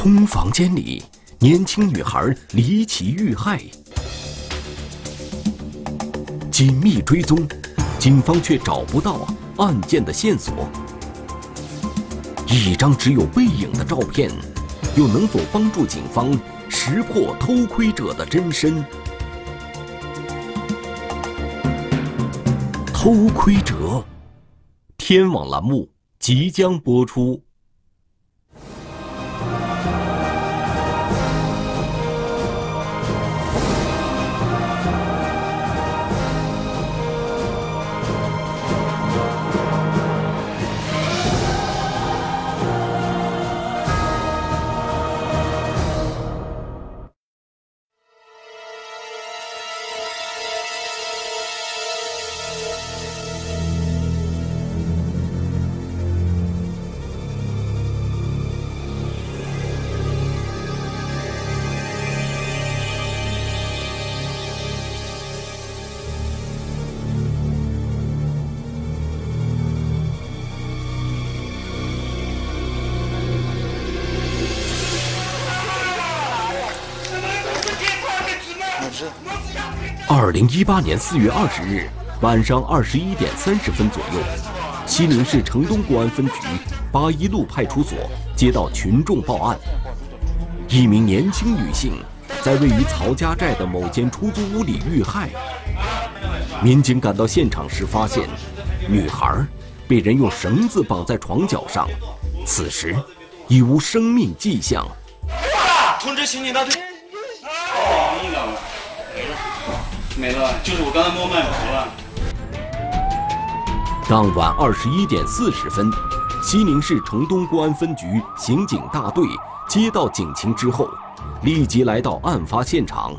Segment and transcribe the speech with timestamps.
[0.00, 1.02] 空房间里，
[1.40, 3.60] 年轻女孩离奇遇害。
[6.52, 7.36] 紧密追踪，
[7.98, 9.26] 警方却找不到
[9.56, 10.68] 案件的线索。
[12.46, 14.30] 一张只有背影的照片，
[14.96, 16.30] 又能否帮助警方
[16.68, 18.84] 识破偷窥者的真身？
[22.94, 24.04] 偷窥者，
[24.96, 25.90] 天网栏目
[26.20, 27.42] 即将播出。
[80.28, 81.88] 二零一八年四月二十日
[82.20, 84.20] 晚上二十一点三十分左右，
[84.84, 86.32] 西宁市城东公安分局
[86.92, 87.96] 八一路派出所
[88.36, 89.58] 接到群众报案，
[90.68, 91.94] 一名年轻女性
[92.42, 95.30] 在位于曹家寨的某间出租屋里遇害。
[96.62, 98.28] 民警赶到现场时，发现
[98.86, 99.34] 女孩
[99.88, 101.88] 被人用绳子绑在床脚上，
[102.44, 102.94] 此时
[103.48, 104.86] 已无生命迹象。
[105.98, 106.87] 通知刑警大队。
[110.18, 111.88] 没了，就是我刚才摸脉搏了。
[114.08, 115.88] 当晚二十一点四十分，
[116.42, 119.24] 西宁市城东公安分局刑警大队
[119.68, 120.88] 接到警情之后，
[121.42, 123.14] 立即来到案发现场。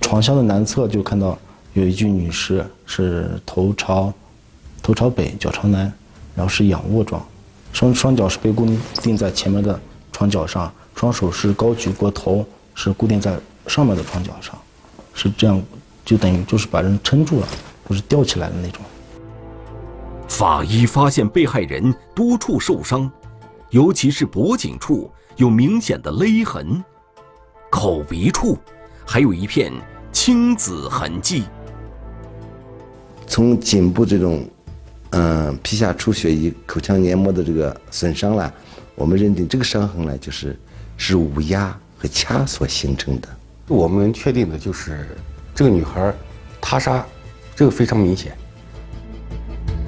[0.00, 1.36] 床箱的南侧就看到
[1.74, 4.10] 有一具女尸，是头朝
[4.82, 5.92] 头朝北，脚朝南，
[6.34, 7.22] 然后是仰卧状，
[7.74, 8.66] 双双脚是被固
[9.02, 9.78] 定在前面的
[10.12, 14.56] 床脚上，双手是高举过头，是固定在上面的床脚上，
[15.12, 15.62] 是这样。
[16.06, 17.48] 就等于就是把人撑住了，
[17.82, 18.80] 不是吊起来的那种。
[20.28, 23.10] 法医发现被害人多处受伤，
[23.70, 26.82] 尤其是脖颈处有明显的勒痕，
[27.70, 28.56] 口鼻处
[29.04, 29.72] 还有一片
[30.12, 31.42] 青紫痕迹。
[33.26, 34.48] 从颈部这种，
[35.10, 38.52] 嗯，皮下出血与口腔黏膜的这个损伤呢，
[38.94, 40.56] 我们认定这个伤痕呢，就是
[40.96, 43.28] 是捂压和掐所形成的。
[43.66, 45.08] 我们确定的就是。
[45.56, 46.14] 这个女孩
[46.60, 47.02] 他杀，
[47.54, 48.36] 这个非常明显。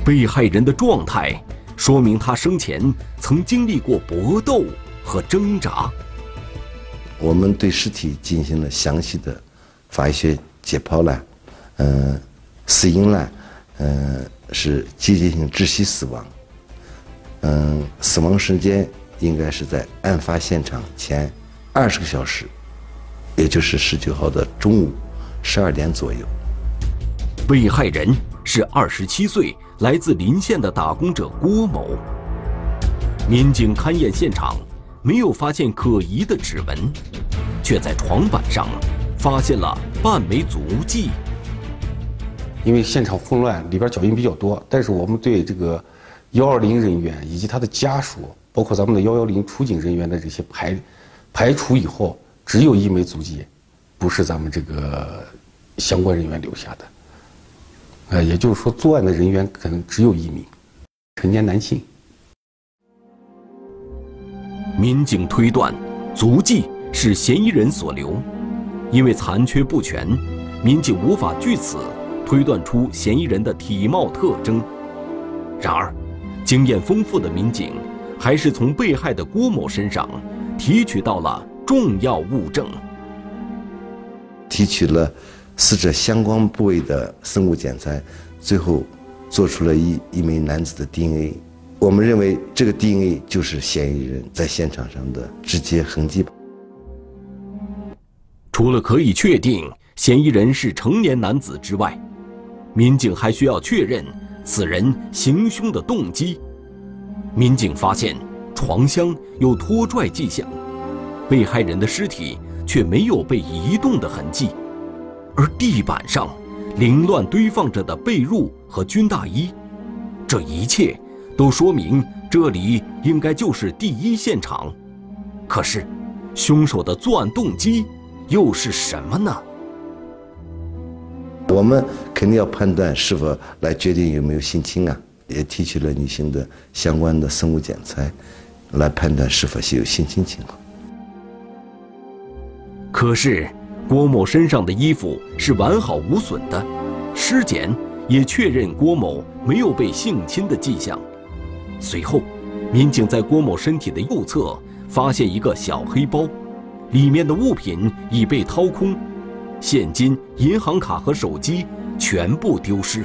[0.02, 1.38] 被害人的状态
[1.76, 2.82] 说明她生前
[3.20, 4.64] 曾经历过搏斗
[5.04, 5.90] 和挣扎。
[7.18, 9.38] 我们对尸体进行了详细的
[9.90, 11.22] 法医学解剖了，
[11.76, 12.18] 嗯，
[12.66, 13.30] 死因呢，
[13.76, 16.26] 嗯，是季节性窒息死亡，
[17.42, 21.30] 嗯，死亡时间应该是在案发现场前
[21.74, 22.46] 二十个小时，
[23.36, 24.92] 也就是十九号的中午。
[25.50, 26.26] 十二点左右，
[27.48, 28.14] 被害人
[28.44, 31.96] 是二十七岁来自临县的打工者郭某。
[33.30, 34.58] 民警勘验现场，
[35.00, 36.76] 没有发现可疑的指纹，
[37.62, 38.68] 却在床板上
[39.18, 41.08] 发现了半枚足迹。
[42.62, 45.82] 因为现场混乱，里边脚印比较多，但是我们对这个
[46.32, 48.18] 幺二零人员以及他的家属，
[48.52, 50.78] 包括咱们的幺幺零出警人员的这些排
[51.32, 53.46] 排除以后，只有一枚足迹。
[53.98, 55.26] 不是咱们这个
[55.78, 56.84] 相关人员留下的，
[58.10, 60.44] 呃，也就是说，作案的人员可能只有一名
[61.16, 61.82] 成年男性。
[64.78, 65.74] 民警推断，
[66.14, 68.16] 足迹是嫌疑人所留，
[68.92, 70.06] 因为残缺不全，
[70.62, 71.78] 民警无法据此
[72.24, 74.62] 推断出嫌疑人的体貌特征。
[75.60, 75.92] 然而，
[76.44, 77.72] 经验丰富的民警
[78.16, 80.08] 还是从被害的郭某身上
[80.56, 82.68] 提取到了重要物证。
[84.48, 85.12] 提取了
[85.56, 88.02] 死者相关部位的生物检材，
[88.40, 88.84] 最后
[89.28, 91.34] 做出了一一枚男子的 DNA。
[91.78, 96.24] 我们认为这个 DNA 就是嫌疑人在现场上的直接痕迹。
[98.52, 101.96] 除了可以确定嫌疑人是成年男子之外，
[102.74, 104.04] 民警还需要确认
[104.44, 106.40] 此人行凶的动机。
[107.34, 108.16] 民警发现
[108.54, 110.48] 床箱有拖拽迹象，
[111.28, 112.38] 被害人的尸体。
[112.68, 114.50] 却没有被移动的痕迹，
[115.34, 116.28] 而地板上
[116.76, 119.50] 凌乱堆放着的被褥和军大衣，
[120.26, 120.94] 这一切
[121.34, 124.70] 都说明这里应该就是第一现场。
[125.48, 125.86] 可是，
[126.34, 127.86] 凶手的作案动机
[128.28, 129.34] 又是什么呢？
[131.48, 131.82] 我们
[132.12, 138.12] 肯定要判断是否来决定有没有性侵啊，也提取了女性的相关的生物检材，
[138.72, 140.58] 来判断是否是有性侵情况。
[142.90, 143.48] 可是，
[143.88, 146.64] 郭某身上的衣服是完好无损的，
[147.14, 147.74] 尸检
[148.08, 150.98] 也确认郭某没有被性侵的迹象。
[151.78, 152.22] 随后，
[152.72, 154.58] 民警在郭某身体的右侧
[154.88, 156.26] 发现一个小黑包，
[156.90, 158.96] 里面的物品已被掏空。
[159.60, 161.66] 现金、银行卡和手机
[161.98, 163.04] 全部丢失，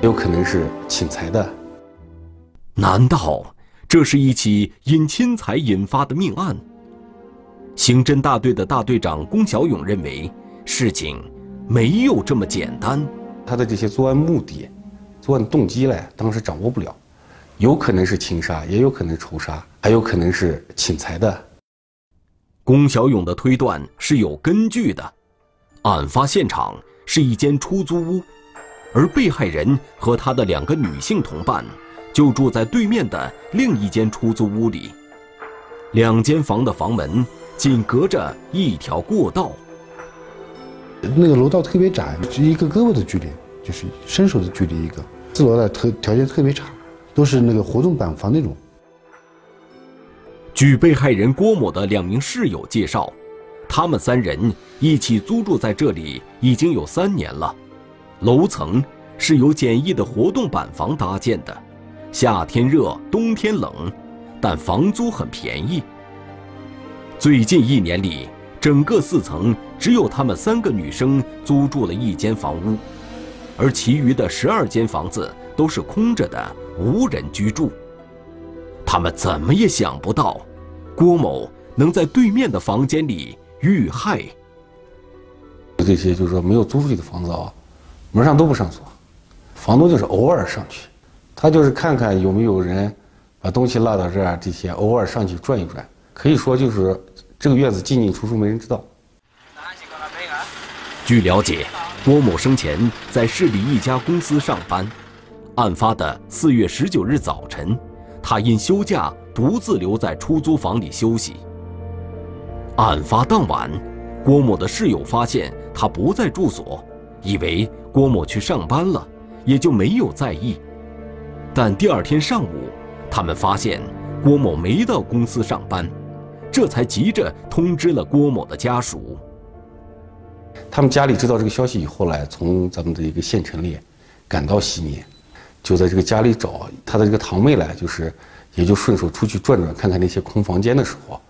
[0.00, 1.52] 有可能是侵财的。
[2.74, 3.54] 难道
[3.88, 6.56] 这是一起因侵财引发的命案？
[7.76, 10.30] 刑侦大队的大队长龚小勇认为，
[10.64, 11.20] 事情
[11.68, 13.04] 没有这么简单。
[13.44, 14.68] 他的这些作案目的、
[15.20, 16.94] 作案动机嘞，当时掌握不了，
[17.58, 21.44] 有可能是情杀，也有可能仇杀，还有可能是侵财的。
[22.62, 25.12] 龚小勇的推断是有根据的，
[25.82, 26.74] 案发现场
[27.04, 28.22] 是一间出租屋，
[28.94, 31.64] 而被害人和他的两个女性同伴
[32.12, 34.92] 就住在对面的另一间出租屋里，
[35.92, 39.52] 两间房的房门仅隔着一条过道，
[41.16, 43.26] 那个楼道特别窄，就一个胳膊的距离，
[43.62, 44.96] 就是伸手的距离一个。
[45.34, 46.64] 四楼的特条件特别差，
[47.14, 48.56] 都是那个活动板房那种。
[50.52, 53.12] 据被害人郭某的两名室友介绍，
[53.68, 57.54] 他们三人一起租住在这里已经有三年了。
[58.20, 58.82] 楼层
[59.18, 61.56] 是由简易的活动板房搭建的，
[62.12, 63.90] 夏天热，冬天冷，
[64.40, 65.82] 但房租很便宜。
[67.24, 68.28] 最近一年里，
[68.60, 72.76] 整个四层只有他们三个女生租住了一间房屋，
[73.56, 77.72] 而其余的十二间房子都是空着的，无人居住。
[78.84, 80.38] 他们怎么也想不到，
[80.94, 84.22] 郭某能在对面的房间里遇害。
[85.78, 87.50] 这些就是说没有租出去的房子啊，
[88.12, 88.82] 门上都不上锁，
[89.54, 90.88] 房东就是偶尔上去，
[91.34, 92.94] 他就是看看有没有人
[93.40, 97.00] 把东西落到这儿，这些偶尔上去转一转，可以说就是
[97.38, 98.82] 这个院子进进出出没人知道。
[101.04, 101.66] 据了解，
[102.04, 104.90] 郭某生前在市里一家公司上班，
[105.56, 107.78] 案发的四月十九日早晨。
[108.22, 111.34] 他因休假独自留在出租房里休息。
[112.76, 113.70] 案发当晚，
[114.24, 116.82] 郭某的室友发现他不在住所，
[117.20, 119.06] 以为郭某去上班了，
[119.44, 120.58] 也就没有在意。
[121.52, 122.70] 但第二天上午，
[123.10, 123.82] 他们发现
[124.22, 125.86] 郭某没到公司上班，
[126.54, 129.18] 这才急着通知了郭某的家属。
[130.70, 133.76] 他们家里知道这个消息以后呢，从咱们的一个县城里
[134.28, 135.02] 赶到西宁。
[135.64, 138.12] 就在这个家里找他的这个堂妹来，就是
[138.54, 141.20] 也就顺手出去转转，看看那些空房间的时候，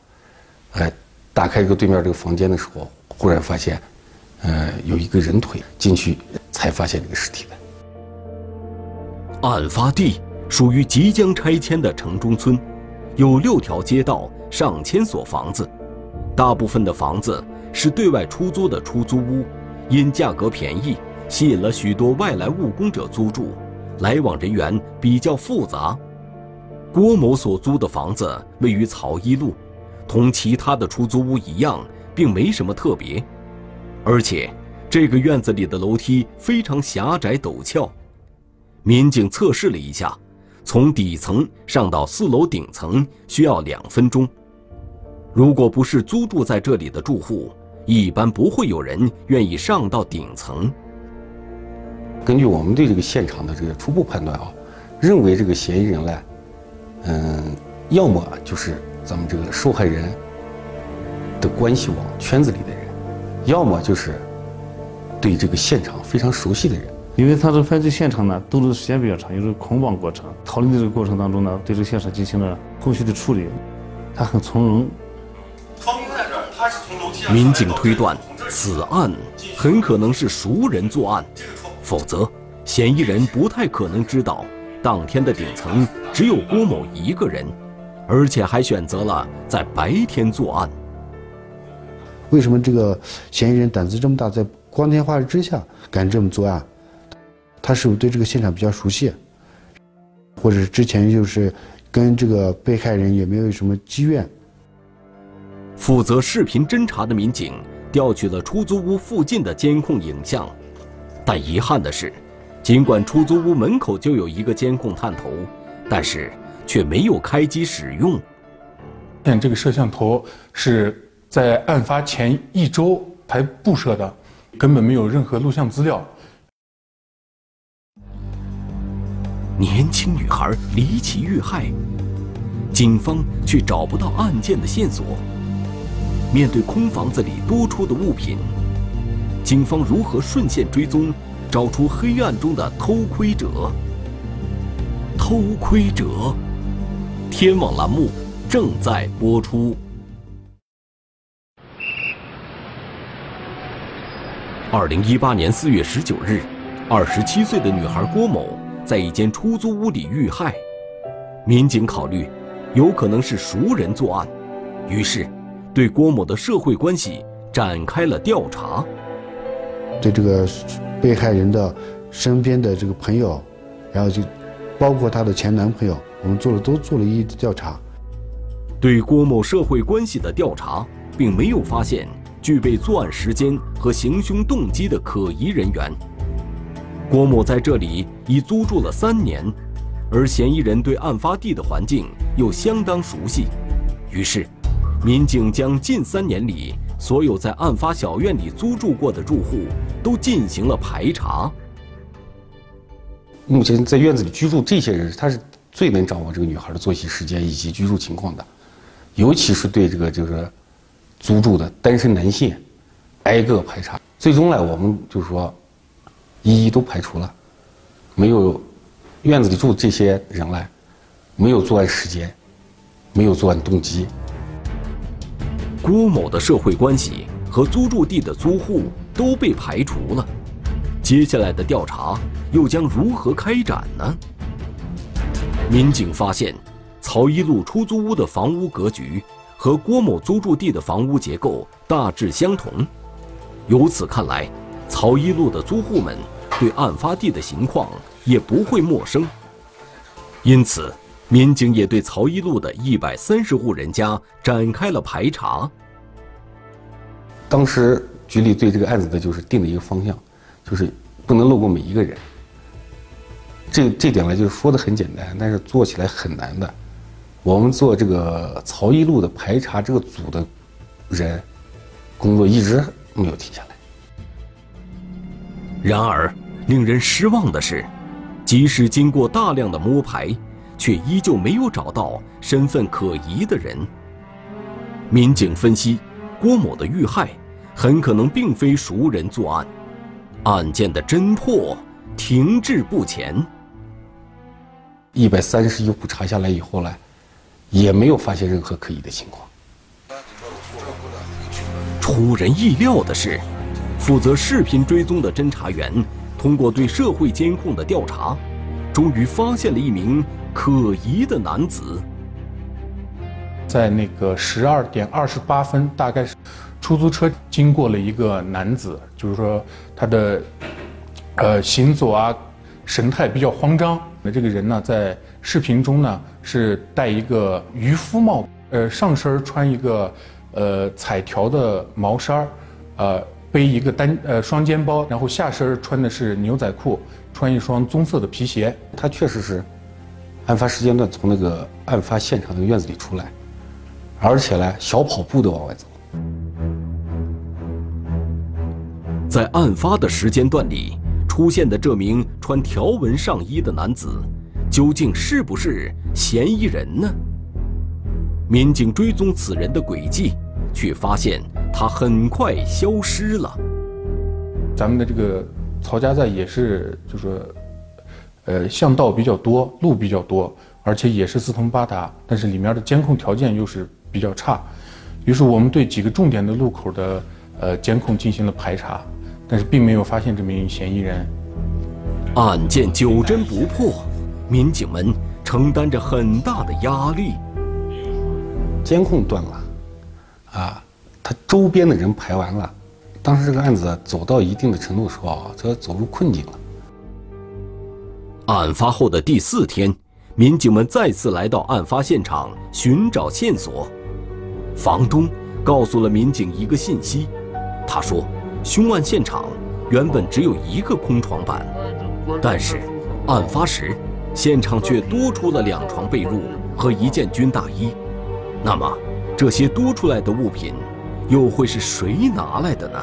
[0.72, 0.92] 哎，
[1.32, 2.86] 打开一个对面这个房间的时候，
[3.16, 3.80] 忽然发现，
[4.42, 6.18] 呃，有一个人腿进去，
[6.52, 9.48] 才发现这个尸体的。
[9.48, 12.58] 案发地属于即将拆迁的城中村，
[13.16, 15.68] 有六条街道，上千所房子，
[16.36, 17.42] 大部分的房子
[17.72, 19.44] 是对外出租的出租屋，
[19.88, 20.96] 因价格便宜，
[21.28, 23.48] 吸引了许多外来务工者租住。
[23.98, 25.98] 来往人员比较复杂。
[26.92, 29.54] 郭某所租的房子位于曹一路，
[30.06, 31.84] 同其他的出租屋一样，
[32.14, 33.20] 并没什么特别。
[34.04, 34.54] 而且，
[34.88, 37.90] 这个院子里的楼梯非常狭窄陡峭。
[38.84, 40.16] 民警测试了一下，
[40.62, 44.28] 从底层上到四楼顶层需要两分钟。
[45.34, 47.50] 如果不是租住在这里的住户，
[47.86, 50.72] 一般不会有人愿意上到顶层。
[52.24, 54.52] 根据我们对这个现场的这个初步判断啊，
[55.00, 56.22] 认为这个嫌疑人呢，
[57.06, 57.56] 嗯，
[57.88, 60.04] 要么就是咱们这个受害人
[61.40, 62.78] 的关系网圈子里的人，
[63.44, 64.14] 要么就是
[65.20, 66.86] 对这个现场非常熟悉的人。
[67.16, 70.26] 因为他这犯罪现场呢，逗留的时间比较长，有这个捆绑过程。
[70.44, 73.48] 逃离的这个过程当中呢，对这个现场进行了后续的处理，
[74.14, 74.86] 他很从容。
[77.32, 78.16] 民警推断，
[78.48, 79.12] 此案
[79.56, 81.24] 很可能是熟人作案。
[81.82, 82.28] 否则，
[82.64, 84.44] 嫌疑人不太可能知道
[84.82, 87.46] 当天的顶层只有郭某一个人，
[88.08, 90.70] 而且还选择了在白天作案。
[92.30, 92.98] 为什么这个
[93.30, 96.64] 嫌疑人胆子这么大，在光天化日之下敢这么作案？
[97.60, 99.12] 他是不是对这个现场比较熟悉，
[100.40, 101.52] 或者之前就是
[101.90, 104.28] 跟这个被害人也没有什么积怨？
[105.76, 107.54] 负责视频侦查的民警
[107.92, 110.48] 调取了出租屋附近的监控影像。
[111.24, 112.12] 但遗憾的是，
[112.62, 115.30] 尽管出租屋门口就有一个监控探头，
[115.88, 116.32] 但是
[116.66, 118.20] 却没有开机使用。
[119.24, 124.16] 现这个摄像头是在案发前一周才布设的，
[124.58, 126.06] 根本没有任何录像资料。
[129.58, 131.64] 年轻女孩离奇遇害，
[132.72, 135.04] 警方却找不到案件的线索。
[136.34, 138.38] 面对空房子里多出的物品，
[139.44, 141.14] 警方如何顺线追踪，
[141.48, 143.70] 找出黑暗中的偷窥者？
[145.16, 146.34] 偷窥者，
[147.30, 148.10] 天网栏目
[148.48, 149.76] 正在播出。
[154.72, 156.42] 二零一八年四月十九日，
[156.88, 160.52] 二十七岁的女孩郭某在一间出租屋里遇害，
[161.46, 162.28] 民警考虑
[162.74, 164.26] 有可能是熟人作案，
[164.88, 165.28] 于是
[165.74, 168.84] 对郭某的社会关系展开了调查。
[170.00, 170.46] 对这个
[171.02, 171.74] 被害人的
[172.12, 173.42] 身边的这个朋友，
[173.92, 174.22] 然后就
[174.78, 177.76] 包括她的前男朋友，我们做了都做了一一的调查。
[178.80, 180.86] 对郭某社会关系的调查，
[181.18, 182.06] 并没有发现
[182.40, 185.90] 具备作案时间和行凶动机的可疑人员。
[187.10, 189.44] 郭某在这里已租住了三年，
[190.12, 193.46] 而嫌疑人对案发地的环境又相当熟悉，
[194.10, 194.46] 于是，
[195.04, 199.66] 民警将近三年里所有在案发小院里租住过的住户
[200.02, 201.52] 都进行了排查。
[203.46, 205.38] 目前在院子里居住这些人，他是
[205.70, 208.42] 最能掌握这个女孩的作息时间以及居住情况的，
[209.14, 210.50] 尤其是对这个就是
[211.20, 212.56] 租住的单身男性，
[213.24, 214.00] 挨个排查。
[214.18, 215.54] 最终呢，我们就是说，
[216.42, 217.30] 一一都排除了，
[218.14, 218.58] 没有
[219.20, 220.66] 院子里住这些人来，
[221.36, 222.34] 没有作案时间，
[223.12, 224.06] 没有作案动机。
[225.84, 230.26] 郭某的社会关系和租住地的租户都被排除了，
[231.02, 232.18] 接下来的调查
[232.52, 234.16] 又将如何开展呢？
[235.70, 236.54] 民警发现，
[237.02, 239.22] 曹一路出租屋的房屋格局
[239.58, 242.72] 和郭某租住地的房屋结构大致相同，
[243.68, 244.48] 由此看来，
[244.88, 246.16] 曹一路的租户们
[246.58, 247.90] 对案发地的情况
[248.24, 249.28] 也不会陌生，
[250.44, 250.90] 因此。
[251.28, 255.70] 民警也对曹一路的一百三十户人家展开了排查。
[257.48, 260.18] 当时局里对这个案子的就是定了一个方向，
[260.64, 260.92] 就是
[261.26, 262.16] 不能漏过每一个人。
[263.70, 266.74] 这这点呢，就是说的很简单，但是做起来很难的。
[267.42, 270.46] 我们做这个曹一路的排查这个组的
[271.08, 271.42] 人，
[272.16, 272.82] 工作一直
[273.14, 273.76] 没有停下来。
[275.82, 276.32] 然而，
[276.66, 277.84] 令人失望的是，
[278.44, 280.34] 即使经过大量的摸排。
[280.84, 283.74] 却依旧没有找到身份可疑的人。
[285.08, 285.98] 民警分析，
[286.38, 287.30] 郭某的遇害
[287.74, 289.66] 很可能并非熟人作案，
[290.42, 291.74] 案件的侦破
[292.18, 293.34] 停滞不前。
[295.14, 296.94] 一百三十一户查下来以后呢，
[297.70, 299.48] 也没有发现任何可疑的情况。
[301.98, 303.40] 出人意料的是，
[303.98, 305.90] 负责视频追踪的侦查员
[306.36, 308.36] 通过对社会监控的调查，
[308.92, 310.22] 终于发现了一名。
[310.54, 312.00] 可疑的男子，
[313.66, 316.36] 在那个十二点二十八分，大概是
[316.80, 319.62] 出租车经过了一个男子，就是说
[319.96, 320.40] 他的
[321.34, 322.34] 呃行走啊
[322.84, 324.00] 神态比较慌张。
[324.22, 330.14] 那这个人呢，在视频中呢是戴一个渔夫帽，呃上身穿一个
[330.52, 332.48] 呃彩条的毛衫
[332.96, 333.20] 呃
[333.50, 337.00] 背一个单呃双肩包，然后下身穿的是牛仔裤，
[337.32, 338.74] 穿一双棕色的皮鞋。
[338.96, 339.62] 他确实是。
[340.46, 343.32] 案发时间段从那个案发现场那个院子里出来，
[344.20, 345.86] 而且呢，小跑步的往外走。
[349.26, 354.06] 在案发的时间段里出现的这名穿条纹上衣的男子，
[354.70, 357.08] 究竟是不是嫌疑人呢？
[358.46, 360.34] 民警追踪此人的轨迹，
[360.74, 363.58] 却发现他很快消失了。
[364.76, 365.42] 咱们的这个
[365.80, 367.42] 曹家寨也是，就是。
[368.46, 374.62] 呃，巷道比较多，路比较多，而且也是四通八达，但是里面的监控条件又是比较差，
[375.24, 377.22] 于是我们对几个重点的路口的
[377.60, 379.00] 呃监控进行了排查，
[379.48, 381.26] 但是并没有发现这名嫌疑人。
[382.34, 384.04] 案件久侦不破，
[384.48, 387.32] 民警们承担着很大的压力。
[388.84, 389.60] 监控断了，
[390.52, 390.84] 啊，
[391.22, 392.70] 他周边的人排完了，
[393.22, 396.52] 当时这个案子走到一定的程度的时候啊，就要走入困境了。
[398.46, 399.94] 案发后的第四天，
[400.34, 403.88] 民警们再次来到案发现场寻找线索。
[404.76, 405.26] 房东
[405.64, 407.26] 告诉了民警一个信息，
[407.86, 408.22] 他说，
[408.62, 409.46] 凶案现场
[409.88, 411.66] 原本只有一个空床板，
[412.42, 412.82] 但是
[413.28, 413.96] 案发时
[414.34, 416.38] 现场却多出了两床被褥
[416.76, 417.94] 和一件军大衣。
[418.62, 418.98] 那么，
[419.38, 420.74] 这些多出来的物品，
[421.30, 422.98] 又会是谁拿来的呢？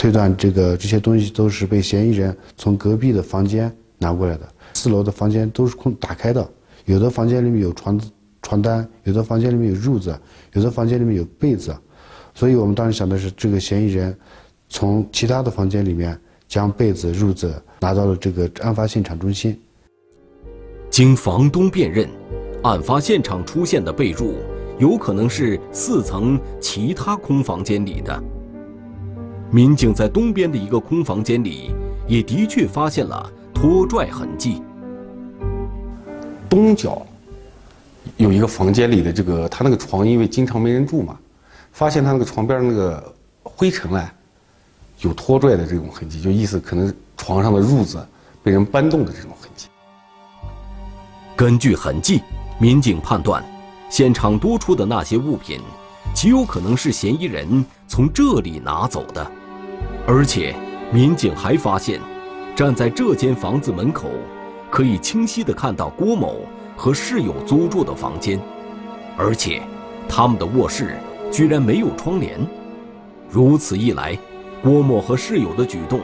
[0.00, 4.48] 推断这个这些东西都是被嫌疑人从隔壁的房间拿过来的。
[4.72, 6.50] 四楼的房间都是空打开的，
[6.86, 8.00] 有的房间里面有床
[8.40, 10.18] 床单，有的房间里面有褥子，
[10.54, 11.76] 有的房间里面有被子，
[12.34, 14.16] 所以我们当时想的是，这个嫌疑人
[14.70, 19.60] 从其他的房间里面将被子、褥子拿到了这个案发现场中心。
[20.88, 22.08] 经房东辨认，
[22.62, 24.32] 案发现场出现的被褥
[24.78, 28.18] 有可能是四层其他空房间里的。
[29.52, 31.72] 民警在东边的一个空房间里，
[32.06, 34.62] 也的确发现了拖拽痕迹。
[36.48, 37.04] 东角
[38.16, 41.18] 有一个房间里的这个，他那个床因为经常没人住嘛，
[41.72, 44.08] 发现他那个床边那个灰尘嘞，
[45.00, 48.06] 有拖拽的这种痕迹，就意思可能床上的褥子
[48.44, 49.66] 被人搬动的这种痕迹。
[51.34, 52.22] 根据痕迹，
[52.60, 53.44] 民警判断，
[53.88, 55.58] 现场多出的那些物品，
[56.14, 59.28] 极有可能是嫌疑人从这里拿走的。
[60.06, 60.54] 而且，
[60.92, 62.00] 民警还发现，
[62.56, 64.08] 站在这间房子门口，
[64.70, 66.40] 可以清晰地看到郭某
[66.76, 68.40] 和室友租住的房间，
[69.16, 69.62] 而且，
[70.08, 70.96] 他们的卧室
[71.30, 72.40] 居然没有窗帘。
[73.30, 74.18] 如此一来，
[74.62, 76.00] 郭某和室友的举动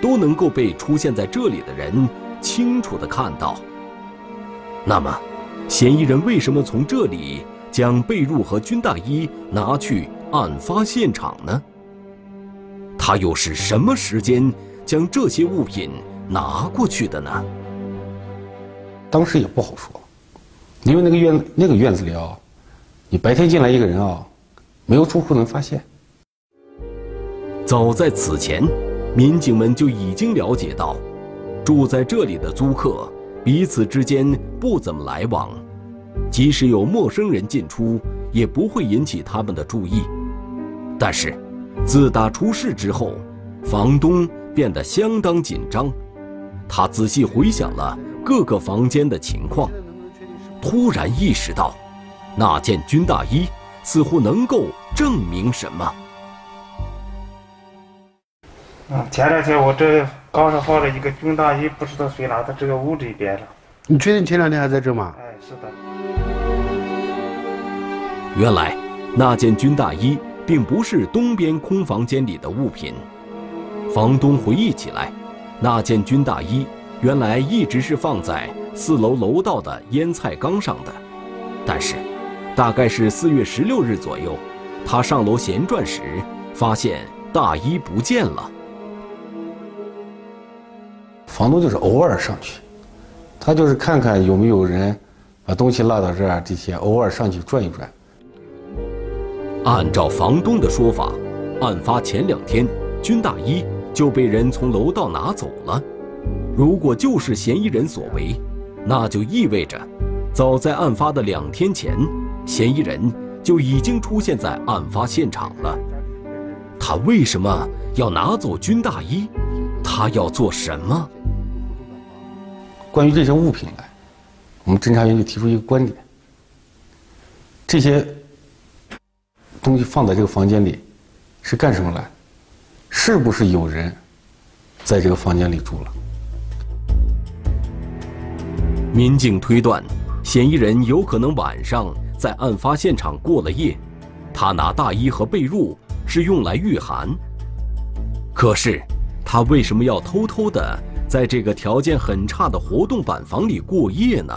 [0.00, 2.08] 都能够被出现在这里的人
[2.40, 3.56] 清楚地看到。
[4.84, 5.18] 那么，
[5.66, 11.60] 嫌疑人为什么从这里将被褥和军大衣拿去案发现场呢？
[13.08, 14.52] 他又是什么时间
[14.84, 15.90] 将这些物品
[16.28, 17.42] 拿过去的呢？
[19.08, 19.98] 当时也不好说，
[20.82, 22.38] 因为那个院那个院子里啊，
[23.08, 24.22] 你白天进来一个人啊，
[24.84, 25.82] 没有住户能发现。
[27.64, 28.62] 早在此前，
[29.16, 30.94] 民警们就已经了解到，
[31.64, 33.10] 住在这里的租客
[33.42, 35.48] 彼此之间不怎么来往，
[36.30, 37.98] 即使有陌生人进出，
[38.32, 40.02] 也不会引起他们的注意。
[40.98, 41.34] 但是。
[41.86, 43.14] 自打出事之后，
[43.64, 45.90] 房东变得相当紧张。
[46.68, 49.70] 他仔细回想了各个房间的情况，
[50.60, 51.74] 突然意识到，
[52.36, 53.46] 那件军大衣
[53.82, 55.94] 似乎能够证明什么。
[58.90, 63.40] 嗯，前两天我这刚上放了一个军大衣，不知道谁拿到这个屋里边了。
[63.86, 65.14] 你确定前两天还在这吗？
[65.18, 65.68] 哎，是的。
[68.36, 68.76] 原来，
[69.16, 70.18] 那件军大衣。
[70.48, 72.94] 并不是东边空房间里的物品。
[73.94, 75.12] 房东回忆起来，
[75.60, 76.66] 那件军大衣
[77.02, 80.92] 原来一直是放在四楼楼道的腌菜缸上的。
[81.66, 81.96] 但是，
[82.56, 84.38] 大概是四月十六日左右，
[84.86, 86.00] 他上楼闲转时，
[86.54, 88.50] 发现大衣不见了。
[91.26, 92.58] 房东就是偶尔上去，
[93.38, 94.98] 他就是看看有没有人
[95.44, 97.86] 把东西落到这儿，这些偶尔上去转一转。
[99.64, 101.12] 按照房东的说法，
[101.60, 102.66] 案发前两天，
[103.02, 105.82] 军大衣就被人从楼道拿走了。
[106.56, 108.40] 如果就是嫌疑人所为，
[108.86, 109.78] 那就意味着，
[110.32, 111.96] 早在案发的两天前，
[112.46, 115.78] 嫌疑人就已经出现在案发现场了。
[116.80, 119.28] 他为什么要拿走军大衣？
[119.84, 121.10] 他要做什么？
[122.90, 123.68] 关于这些物品，
[124.64, 125.94] 我们侦查员就提出一个观点：
[127.66, 128.06] 这些。
[129.68, 130.78] 东西放在这个房间里，
[131.42, 132.10] 是干什么来？
[132.88, 133.94] 是不是有人
[134.82, 135.92] 在这个房间里住了？
[138.94, 139.84] 民警推断，
[140.24, 143.76] 嫌疑人有可能晚上在案发现场过了夜，
[144.32, 145.76] 他拿大衣和被褥
[146.06, 147.10] 是用来御寒。
[148.32, 148.80] 可是，
[149.22, 154.32] 他为什么要偷偷的在这个条件很差的活动板房里过夜呢？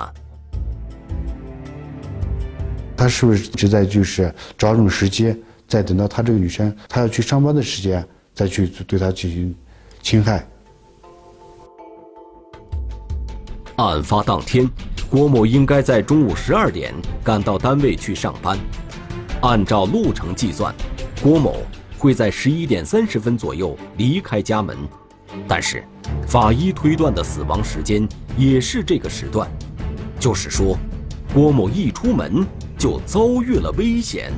[3.02, 5.36] 他是不是一直在就是找种时机，
[5.68, 9.56] 再等到他这个女生她要去上班的时间，再去对她进行
[10.04, 10.48] 侵害？
[13.78, 14.70] 案发当天，
[15.10, 18.56] 郭某应该在中午十二点赶到单位去上班。
[19.42, 20.72] 按照路程计算，
[21.24, 21.58] 郭某
[21.98, 24.78] 会在十一点三十分左右离开家门。
[25.48, 25.84] 但是，
[26.28, 29.50] 法医推断的死亡时间也是这个时段，
[30.20, 30.78] 就是说，
[31.34, 32.46] 郭某一出门。
[32.82, 34.34] 就遭遇了危险。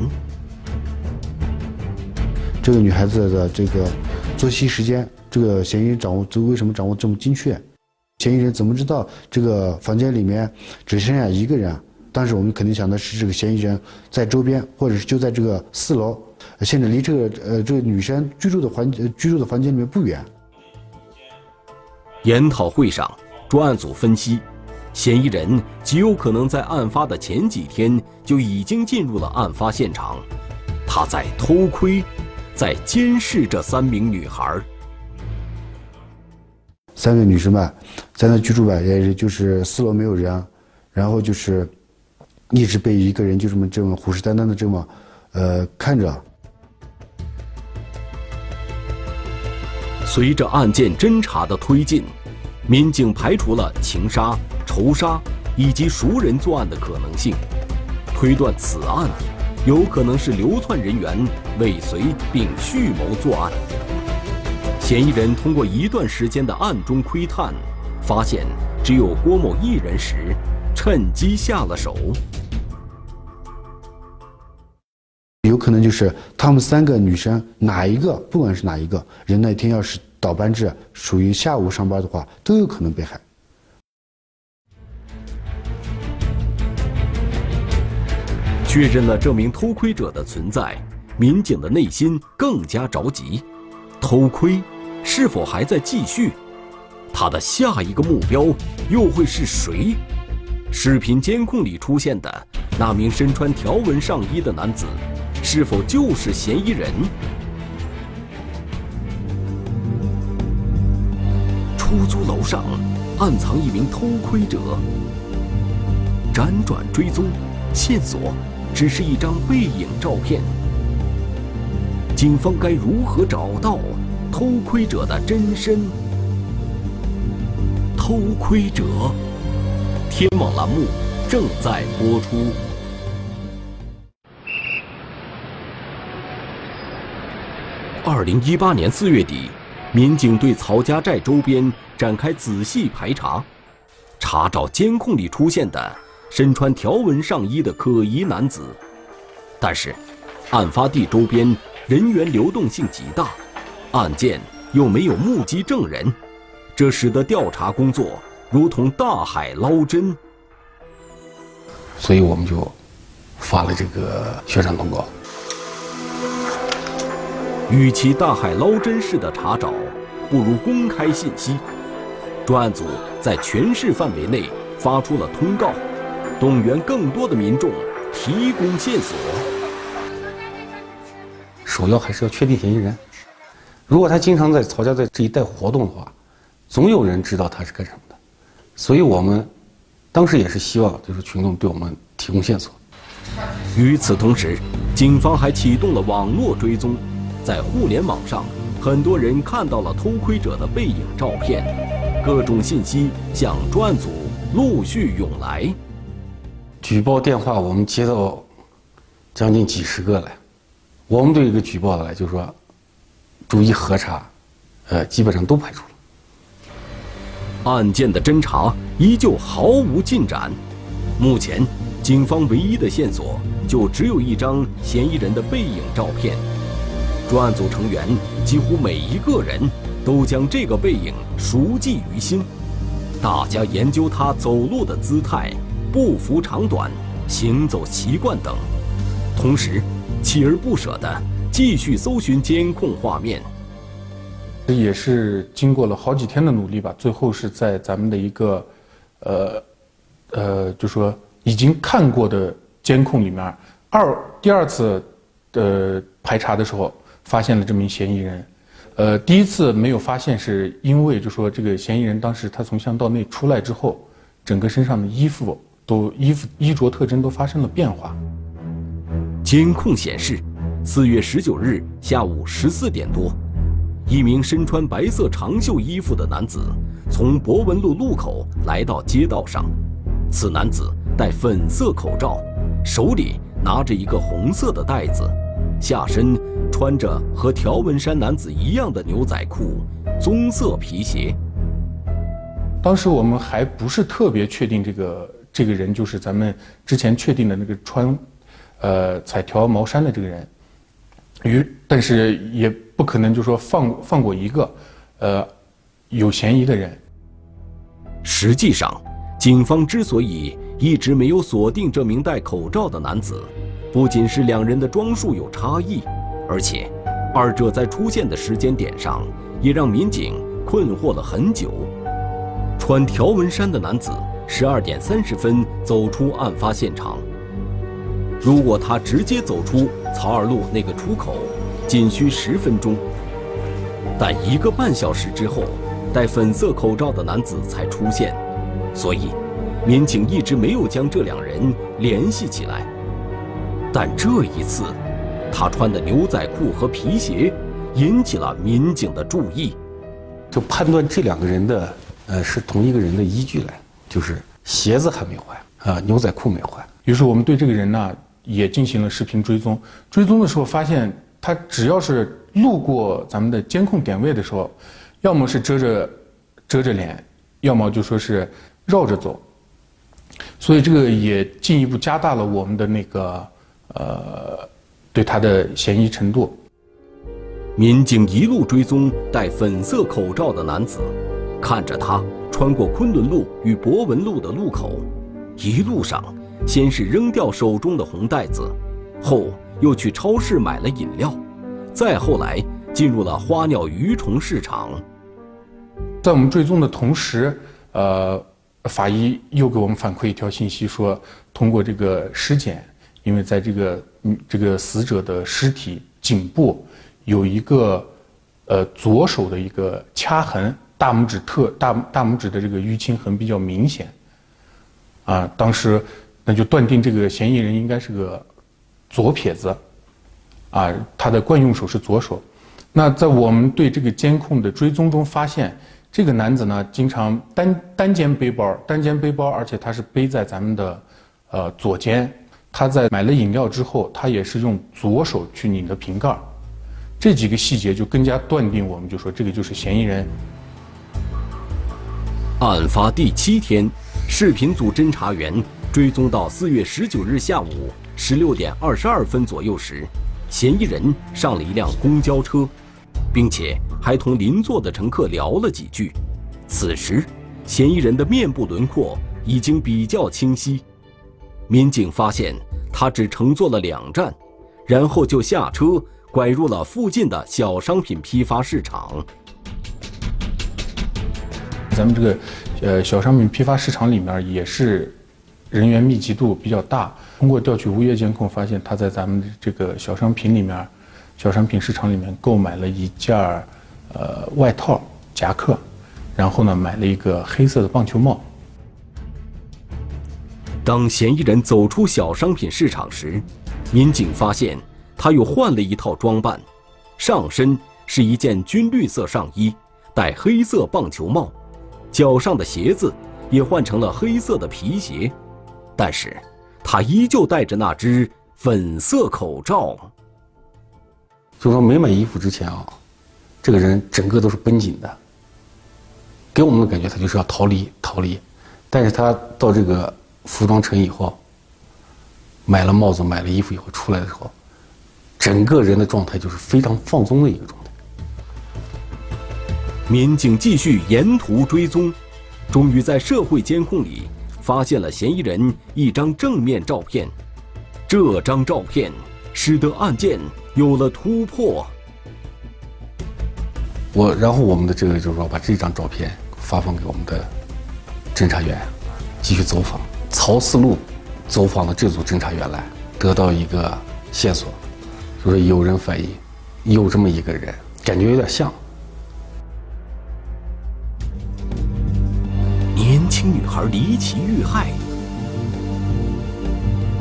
[2.62, 3.88] 这个女孩子的这个
[4.36, 7.58] 作息时间，这个嫌疑人掌握，这为什么掌握这么精确？
[8.18, 10.52] 嫌疑人怎么知道这个房间里面
[10.86, 11.74] 只剩下一个人？
[12.12, 13.80] 当时我们肯定想的是，这个嫌疑人
[14.12, 16.22] 在周边，或者是就在这个四楼，
[16.60, 20.22] 现在离这个呃这个女生居住的环居住的房间里面不远。
[22.24, 23.10] 研讨会上，
[23.48, 24.40] 专案组分析，
[24.94, 30.18] 嫌疑人极有可能在案发的前几天就已经进入了案发现场，
[30.88, 32.04] 他在偷窥，
[32.54, 34.62] 在监视这三名女孩。
[36.94, 37.74] 三个女生吧，
[38.14, 40.46] 在那居住吧，也是就是四楼没有人，
[40.92, 41.68] 然后就是
[42.52, 44.88] 一直被一个人就这么这么虎视眈眈的这么
[45.32, 46.24] 呃看着。
[50.06, 52.04] 随着案件侦查的推进，
[52.68, 54.38] 民警排除了情杀、
[54.76, 55.22] 仇杀
[55.56, 57.36] 以及熟人作案的可能性，
[58.16, 59.08] 推断此案
[59.68, 61.16] 有可能是流窜人员
[61.60, 63.52] 尾随并蓄谋作案。
[64.80, 67.54] 嫌疑人通过一段时间的暗中窥探，
[68.02, 68.48] 发现
[68.84, 70.36] 只有郭某一人时，
[70.76, 71.96] 趁机下了手。
[75.48, 83.22] 有可能就是他们三个女生哪一个，不管是哪一个人那天要是倒班制，属于下午上班的话，都有可能被害。
[88.74, 90.76] 确认了这名偷窥者的存在，
[91.16, 93.44] 民警的内心更加着急。
[94.02, 94.60] 偷窥。
[95.04, 96.32] 是否还在继续？
[97.14, 98.48] 他的下一个目标
[98.90, 99.94] 又会是谁？
[100.72, 102.48] 视频监控里出现的
[102.80, 104.88] 那名身穿条纹上衣的男子，
[105.44, 106.92] 是否就是嫌疑人？
[111.78, 112.64] 出租楼上
[113.20, 114.58] 暗藏一名偷窥者，
[116.34, 117.26] 辗转追踪，
[117.72, 118.34] 线索
[118.74, 120.42] 只是一张背影照片。
[122.16, 123.78] 警方该如何找到？
[124.32, 125.80] 偷窥者的真身。
[127.96, 128.84] 偷窥者，
[130.10, 130.88] 天网栏目
[131.30, 132.52] 正在播出。
[138.04, 139.50] 二零一八年四月底，
[139.92, 143.44] 民警对曹家寨周边展开仔细排查，
[144.20, 145.96] 查找监控里出现的
[146.36, 148.64] 身穿条纹上衣的可疑男子。
[149.60, 149.94] 但是，
[150.50, 153.30] 案发地周边人员流动性极大。
[153.92, 154.42] 案件
[154.72, 156.12] 又没有目击证人，
[156.76, 158.20] 这使得调查工作
[158.50, 160.18] 如同大海捞针。
[162.00, 162.68] 所以我们就
[163.38, 165.06] 发了这个宣传通告。
[167.70, 169.72] 与其大海捞针式的查找，
[170.32, 171.60] 不如公开信息。
[172.44, 172.86] 专案组
[173.22, 175.72] 在全市范围内发出了通告，
[176.44, 177.72] 动员更多的民众
[178.12, 179.16] 提供线索。
[181.64, 182.94] 首要还是要确定嫌疑人。
[183.88, 186.06] 如果他经常在曹家寨这一带活动的话，
[186.68, 188.16] 总有人知道他是干什么的。
[188.76, 189.48] 所以我们
[190.12, 192.74] 当时也是希望，就是群众对我们提供线索。
[193.78, 194.58] 与此同时，
[194.94, 196.98] 警方还启动了网络追踪，
[197.46, 198.44] 在互联网上，
[198.82, 201.64] 很多人看到了偷窥者的背影照片，
[202.26, 204.10] 各种信息向专案组
[204.54, 205.74] 陆续涌来。
[206.84, 208.44] 举报电话我们接到
[209.34, 210.32] 将近几十个来，
[211.08, 212.54] 我们对一个举报的来就是说。
[213.48, 214.26] 逐一核查，
[214.90, 217.72] 呃，基本上都排除了。
[217.72, 220.52] 案件的侦查依旧毫无进展，
[221.20, 221.64] 目前
[222.02, 226.36] 警方唯一的线索就只有一张嫌疑人的背影照片。
[227.30, 228.08] 专案组成员
[228.44, 229.62] 几乎每一个人
[230.04, 232.44] 都将这个背影熟记于心，
[233.22, 235.54] 大家研究他走路的姿态、
[235.94, 236.90] 步幅长短、
[237.28, 238.56] 行走习惯等，
[239.38, 239.80] 同时
[240.24, 241.08] 锲而不舍地。
[241.52, 243.40] 继续搜寻监控画面，
[244.66, 246.96] 这也是经过了好几天的努力吧。
[246.98, 248.66] 最后是在咱们的一个，
[249.20, 249.64] 呃，
[250.32, 252.52] 呃，就说已经看过的
[252.82, 253.56] 监控里面，
[253.92, 255.00] 二第二次
[255.52, 256.92] 的排查的时候，
[257.24, 258.46] 发现了这名嫌疑人。
[258.96, 264.04] 呃，第一次没有发现，是因为就说这个嫌疑人当时他从巷道内出来之后，
[264.44, 268.16] 整个身上的衣服都衣服衣着特征都发生了变化。
[269.44, 270.40] 监控显示。
[270.86, 273.32] 四月十九日下午十四点多，
[274.06, 276.60] 一名身穿白色长袖衣服的男子
[277.10, 279.64] 从博文路路口来到街道上。
[280.30, 282.38] 此男子戴粉色口罩，
[282.84, 285.24] 手里拿着一个红色的袋子，
[285.80, 286.38] 下身
[286.70, 289.86] 穿着和条纹衫男子一样的牛仔裤、
[290.20, 291.34] 棕色皮鞋。
[292.82, 296.54] 当时我们还不是特别确定这个这个人就是咱们
[296.86, 298.18] 之前确定的那个穿，
[298.82, 300.48] 呃，彩条毛衫的这个人。
[301.44, 304.76] 于，但是也不可能就说放放过一个，
[305.20, 305.48] 呃，
[306.10, 306.98] 有嫌疑的人。
[308.24, 309.00] 实际上，
[309.40, 313.44] 警方之所以一直没有锁定这名戴口罩的男子，
[313.92, 316.02] 不仅是两人的装束有差异，
[316.50, 316.90] 而且，
[317.36, 319.22] 二者在出现的时间点上
[319.62, 320.36] 也让民警
[320.66, 321.72] 困惑了很久。
[322.80, 324.12] 穿条纹衫的男子
[324.48, 327.18] 十二点三十分走出案发现场。
[328.40, 331.36] 如果他直接走出曹二路那个出口，
[331.88, 332.96] 仅需十分钟。
[334.20, 335.64] 但一个半小时之后，
[336.14, 338.36] 戴粉色口罩的男子才出现，
[338.94, 339.30] 所以
[339.88, 342.86] 民警一直没有将这两人联系起来。
[343.92, 344.84] 但这一次，
[345.52, 347.54] 他穿的牛仔裤和皮鞋
[347.96, 349.76] 引起了民警的注意。
[350.52, 351.94] 就判断这两个人的
[352.28, 353.80] 呃是同一个人的依据来，
[354.14, 355.58] 就是鞋子还没换
[355.92, 356.86] 啊，牛仔裤没换。
[357.06, 359.82] 于是我们对这个人呢也进行了视频追踪。
[360.12, 364.70] 追踪的时候发现，他只要是路过咱们的监控点位的时候，
[365.22, 366.10] 要么是遮着
[366.68, 367.26] 遮着脸，
[367.62, 368.48] 要么就说是
[368.86, 369.42] 绕着走。
[370.60, 373.48] 所以这个也进一步加大了我们的那个
[373.96, 374.70] 呃
[375.12, 376.56] 对他的嫌疑程度。
[377.76, 381.00] 民警一路追踪戴粉色口罩的男子，
[381.60, 385.02] 看着他穿过昆仑路与博文路的路口，
[385.58, 386.24] 一路上
[386.68, 388.62] 先是扔掉手中的红袋子，
[389.24, 389.48] 后
[389.82, 391.34] 又去超市买了饮料，
[391.96, 392.64] 再后来
[392.94, 395.02] 进入了花鸟鱼虫市场。
[396.22, 397.60] 在我们追踪的同时，
[397.92, 398.42] 呃，
[398.84, 401.20] 法医又给我们反馈一条信息，说
[401.56, 402.88] 通过这个尸检，
[403.24, 406.86] 因为在这个嗯这个死者的尸体颈部。
[407.26, 408.06] 有一个，
[408.66, 414.08] 呃，左手的一个掐痕，大拇指特大大拇指的这个淤青痕比较明显，
[415.26, 416.02] 啊，当时
[416.46, 418.46] 那就断定这个嫌疑人应该是个
[419.10, 419.76] 左撇子，
[420.70, 422.42] 啊，他的惯用手是左手。
[422.94, 425.78] 那在我们对这个监控的追踪中发现，
[426.10, 431.04] 这个男子呢，经常单单肩背包，单肩背包，而且他是背在咱们的
[431.50, 432.32] 呃左肩。
[432.72, 436.34] 他在买了饮料之后，他也是用左手去拧的瓶盖。
[437.20, 440.26] 这几个细节就更加断定，我们就说这个就是嫌疑人。
[442.64, 443.90] 案发第七天，
[444.30, 445.54] 视频组侦查员
[445.92, 450.08] 追踪到四月十九日下午十六点二十二分左右时，
[450.50, 452.66] 嫌疑人上了一辆公交车，
[453.34, 456.14] 并且还同邻座的乘客聊了几句。
[456.66, 457.22] 此时，
[457.66, 460.82] 嫌疑人的面部轮廓已经比较清晰。
[461.68, 462.56] 民警发现
[462.94, 464.34] 他只乘坐了两站，
[464.88, 466.02] 然后就下车。
[466.32, 469.24] 拐入了附近的小商品批发市场。
[471.94, 472.38] 咱们这个，
[472.82, 475.14] 呃，小商品批发市场里面也是
[475.70, 477.14] 人员密集度比较大。
[477.40, 480.88] 通过调取物业监控，发现他在咱们这个小商品里面，
[481.38, 483.38] 小商品市场里面购买了一件
[484.14, 485.02] 呃外套
[485.34, 485.78] 夹克，
[486.36, 488.42] 然后呢买了一个黑色的棒球帽。
[490.84, 493.42] 当嫌疑人走出小商品市场时，
[493.92, 494.78] 民警发现。
[495.16, 496.60] 他又换了一套装扮，
[497.18, 499.74] 上身是一件军绿色上衣，
[500.14, 501.50] 戴黑色棒球帽，
[502.14, 503.12] 脚上的鞋子
[503.50, 505.30] 也换成了黑色的皮鞋，
[505.98, 506.38] 但是，
[506.84, 509.98] 他依旧戴着那只粉色口罩。
[511.60, 512.88] 就说没买衣服之前啊，
[513.64, 515.18] 这个人整个都是绷紧的，
[516.54, 518.40] 给我们的感觉他就是要逃离逃离，
[518.90, 520.14] 但是他到这个
[520.46, 521.38] 服装城以后，
[522.66, 524.50] 买了帽子买了衣服以后出来的时候。
[525.40, 527.83] 整个人的状态就是非常放松的一个状态。
[530.10, 532.14] 民警继续沿途追踪，
[532.72, 534.24] 终于在社会监控里
[534.62, 537.28] 发现了嫌疑人一张正面照片。
[538.06, 539.12] 这张照片
[539.54, 540.40] 使得案件
[540.76, 541.88] 有了突破。
[544.12, 547.44] 我，然后我们的这个就是说，把这张照片发放给我们的
[548.36, 548.80] 侦查员，
[549.42, 550.98] 继续走访曹四路
[551.48, 552.84] 走访的这组侦查员来，
[553.18, 553.98] 得到一个
[554.34, 554.68] 线索。
[555.44, 556.30] 就是有人反映，
[556.84, 558.72] 有这么一个人，感觉有点像。
[563.46, 564.94] 女孩离奇遇害，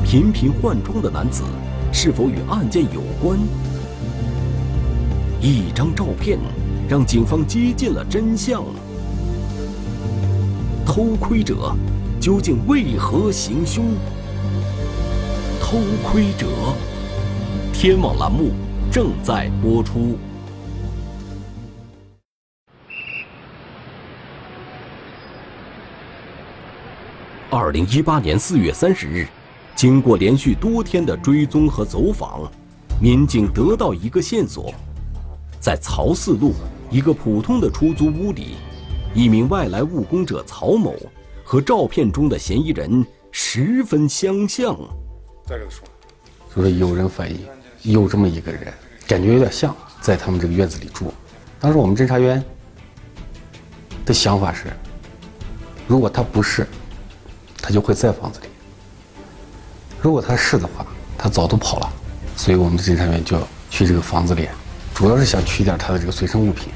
[0.05, 1.43] 频频换装的男子
[1.93, 3.37] 是否与案件有关？
[5.41, 6.39] 一张照片
[6.89, 8.63] 让警方接近了真相。
[10.87, 11.75] 偷窥者
[12.21, 13.87] 究竟为何行凶？
[15.61, 16.47] 偷窥者。
[17.73, 18.53] 天网栏目
[18.93, 20.17] 正在播出。
[27.55, 29.29] 二零一八年四月三十日，
[29.77, 32.51] 经过连续多天的追踪和走访，
[32.99, 34.73] 民警得到一个线索：
[35.61, 36.55] 在曹四路
[36.91, 38.55] 一个普通的出租屋里，
[39.15, 40.97] 一名外来务工者曹某
[41.45, 44.75] 和照片中的嫌疑人十分相像。
[45.47, 45.87] 再这个说，
[46.57, 47.39] 就是有人反映。
[47.83, 48.73] 有这么一个人，
[49.07, 51.13] 感觉有点像在他们这个院子里住。
[51.61, 52.43] 当时我们侦查员
[54.07, 54.69] 的想法是，
[55.87, 56.67] 如果他不是，
[57.63, 58.49] 他就会在房子里。
[60.01, 60.85] 如果他是的话，
[61.17, 61.89] 他早都跑了。
[62.37, 64.49] 所以我们的侦查员就要去这个房子里，
[64.93, 66.69] 主要是想取点他的这个随身物品，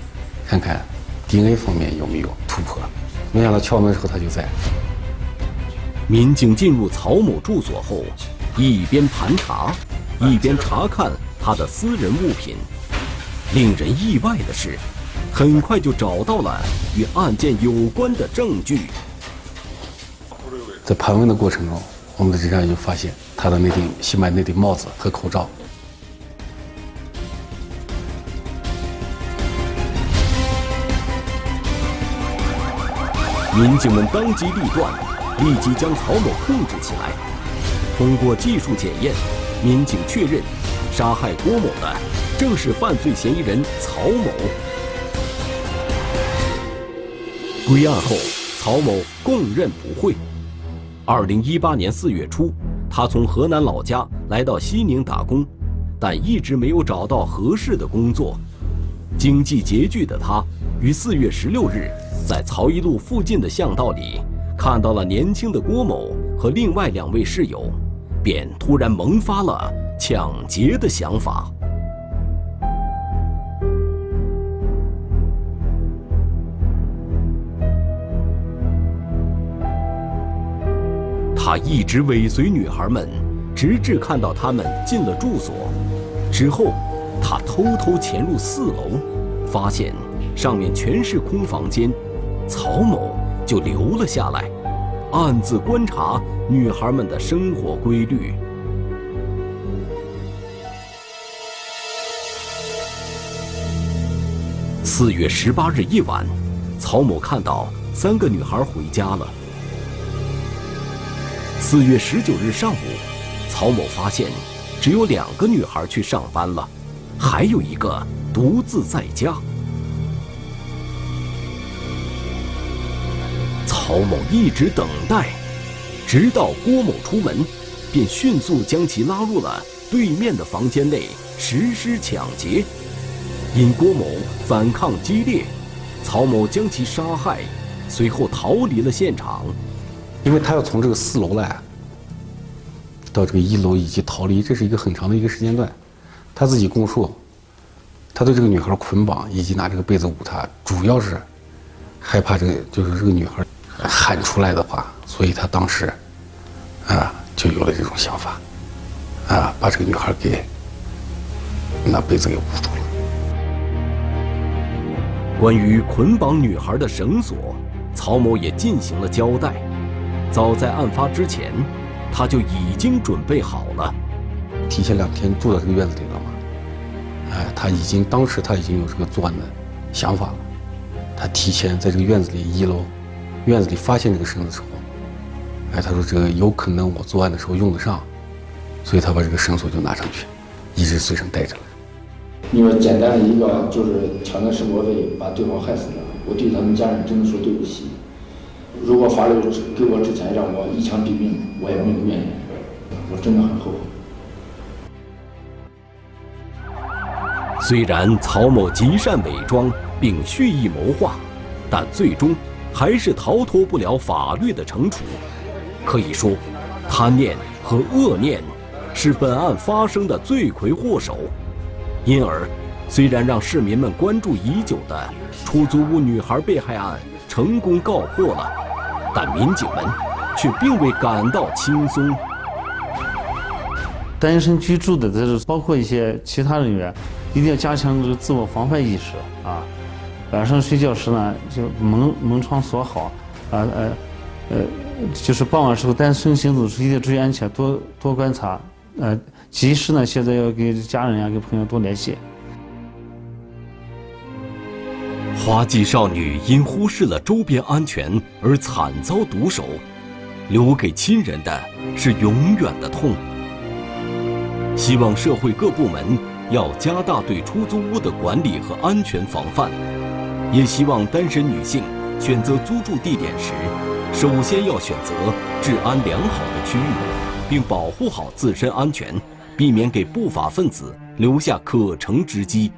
[0.47, 0.81] 看看
[1.27, 2.79] DNA 方面有没有突破。
[3.33, 4.47] 没想到敲门的时候他就在。
[6.09, 8.05] 民警进入曹某住所后，
[8.57, 9.75] 一边盘查，
[10.21, 12.55] 一边查看他的私人物品。
[13.55, 14.79] 令人意外的是，
[15.33, 16.61] 很快就找到了
[16.97, 18.83] 与案件有关的证据。
[20.87, 21.83] 在盘问的过程中，
[22.17, 25.51] 我们的侦查员就发现他的那顶新买那顶帽子和口罩。
[33.53, 34.93] 民警们当机立断，
[35.41, 37.11] 立即将曹某控制起来。
[37.99, 39.13] 通过技术检验，
[39.65, 40.41] 民警确认，
[40.93, 41.97] 杀害郭某的
[42.39, 44.31] 正是犯罪嫌疑人曹某。
[47.67, 48.15] 归案后，
[48.61, 50.15] 曹某供认不讳。
[51.09, 52.53] 二零一八年四月初，
[52.91, 55.47] 他从河南老家来到西宁打工，
[56.01, 58.37] 但一直没有找到合适的工作。
[59.17, 60.45] 经济拮据的他，
[60.81, 61.89] 于四月十六日。
[62.27, 64.21] 在曹一路附近的巷道里，
[64.59, 67.71] 看到了年轻的郭某和另外两位室友，
[68.21, 71.49] 便突然萌发了抢劫的想法。
[81.47, 83.09] 他一直尾随女孩们，
[83.55, 85.55] 直至看到她们进了住所，
[86.33, 86.75] 之后，
[87.23, 88.99] 他偷偷潜入四楼，
[89.47, 89.95] 发现
[90.35, 91.89] 上面全是空房间。
[92.49, 93.15] 曹某
[93.47, 94.51] 就留了下来，
[95.13, 98.35] 暗自观察女孩们的生活规律。
[104.83, 106.27] 四月十八日夜晚，
[106.81, 109.25] 曹某看到三个女孩回家了。
[111.69, 112.77] 四月十九日上午，
[113.51, 114.29] 曹某发现
[114.81, 116.69] 只有两个女孩去上班了，
[117.19, 119.35] 还有一个独自在家。
[123.67, 125.31] 曹某一直等待，
[126.07, 127.45] 直到郭某出门，
[127.93, 132.65] 便迅速将其拉入了对面的房间内实施抢劫。
[133.57, 134.07] 因郭某
[134.47, 135.45] 反抗激烈，
[136.05, 137.41] 曹某将其杀害，
[137.89, 139.45] 随后逃离了现场。
[140.27, 141.57] 因为他要从这个四楼来
[143.13, 145.71] 到这个一楼以及逃离，这是一个很长的一个时间段。
[146.35, 147.17] 他自己供述，
[148.13, 151.23] 他对这个女孩捆绑以及拿这个被子捂她，主要是
[152.01, 153.47] 害怕这个就是这个女孩。
[153.79, 155.93] 喊出来的话，所以他当时，
[156.89, 158.41] 啊，就有了这种想法，
[159.29, 160.43] 啊，把这个女孩给
[161.85, 162.77] 拿被子给捂住了。
[165.39, 167.55] 关于捆绑女孩的绳索，
[167.95, 169.55] 曹某也进行了交代。
[170.31, 171.53] 早在案发之前，
[172.13, 173.95] 他就已经准备好了。
[174.69, 176.31] 提前两天住到这个院子里了嘛，
[177.33, 179.45] 哎，他已经当时他已经有这个作案的
[179.93, 180.37] 想法了。
[181.17, 182.85] 他提前在这个院子里一楼。
[183.47, 184.67] 院子里发现这个绳子的时候，
[185.73, 188.03] 哎，他说这个有可能我作案的时候用得上，
[188.83, 190.27] 所以他把这个绳索就拿上去，
[190.75, 191.63] 一直随身带着了。
[192.51, 197.85] 你说简单的一个就是抢了生活费，把对方害死了，我对他们家人真的说对不起。
[198.85, 199.35] 如果法律
[199.77, 202.27] 给我之前让我一枪毙命，我也没有怨言，
[203.11, 203.79] 我真的很后悔。
[207.61, 211.17] 虽然曹某极善伪装并蓄意谋划，
[211.71, 212.35] 但最终。
[212.79, 215.03] 还是逃脱不了法律的惩处。
[215.83, 216.33] 可以说，
[216.87, 217.35] 贪念
[217.65, 218.43] 和恶念
[218.93, 221.17] 是本案发生的罪魁祸首。
[222.05, 222.47] 因而，
[222.87, 225.09] 虽然让市民们关注已久的
[225.47, 228.53] 出租屋女孩被害案成功告破了，
[229.17, 229.83] 但民警们
[230.37, 232.15] 却并未感到轻松。
[234.21, 236.93] 单身居住的，这是包括一些其他人员，
[237.33, 239.63] 一定要加强这个自我防范意识啊。
[240.33, 243.05] 晚上睡觉时呢，就门门窗锁好，
[243.51, 243.91] 啊呃
[244.51, 244.57] 呃，
[245.15, 248.61] 就是傍晚时候单身行走时一定要注意安全，多多观察，
[248.99, 249.19] 呃，
[249.51, 252.19] 及时呢现在要跟家人呀、跟朋友多联系。
[255.47, 259.63] 花季少女因忽视了周边安全而惨遭毒手，
[260.49, 261.63] 留给亲人的
[261.97, 263.15] 是永远的痛。
[264.77, 266.19] 希望社会各部门
[266.51, 269.71] 要加大对出租屋的管理和安全防范。
[270.53, 271.85] 也希望单身女性
[272.19, 273.53] 选择租住地点时，
[274.13, 275.15] 首先要选择
[275.63, 279.15] 治安良好的区域，并保护好自身安全，
[279.57, 282.73] 避免给不法分子留下可乘之机。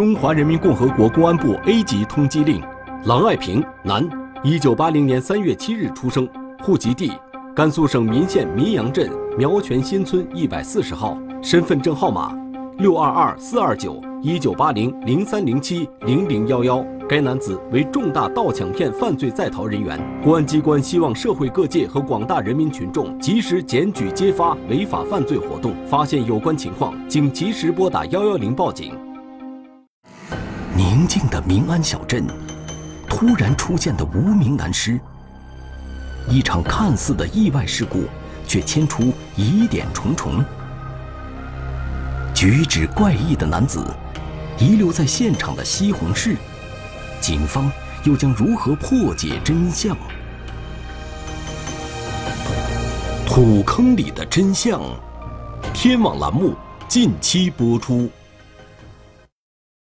[0.00, 2.62] 中华人民共和国公安部 A 级通缉令：
[3.04, 4.02] 郎爱平，男，
[4.42, 6.26] 一九八零年三月七日出生，
[6.62, 7.12] 户籍地
[7.54, 12.34] 甘肃省岷县岷阳镇苗泉新村一百四十号，身份证号码
[12.78, 16.82] 六二二四二九一九八零零三零七零零幺幺。
[17.06, 28.94] 该男子为重大盗抢骗犯罪在逃人员，公安机关希望社会各界和广大人民群众及时检举揭发违法犯罪活动，发现有关情况，请及时拨打幺幺零报警。
[30.76, 32.24] 宁静的民安小镇，
[33.08, 34.98] 突然出现的无名男尸，
[36.28, 38.04] 一场看似的意外事故，
[38.46, 40.44] 却牵出疑点重重。
[42.34, 43.84] 举止怪异的男子，
[44.58, 46.36] 遗留在现场的西红柿。
[47.20, 47.70] 警方
[48.04, 49.96] 又将如何破解真相？
[53.26, 54.80] 土坑里的真相，
[55.74, 56.54] 天网栏目
[56.88, 58.10] 近期播出。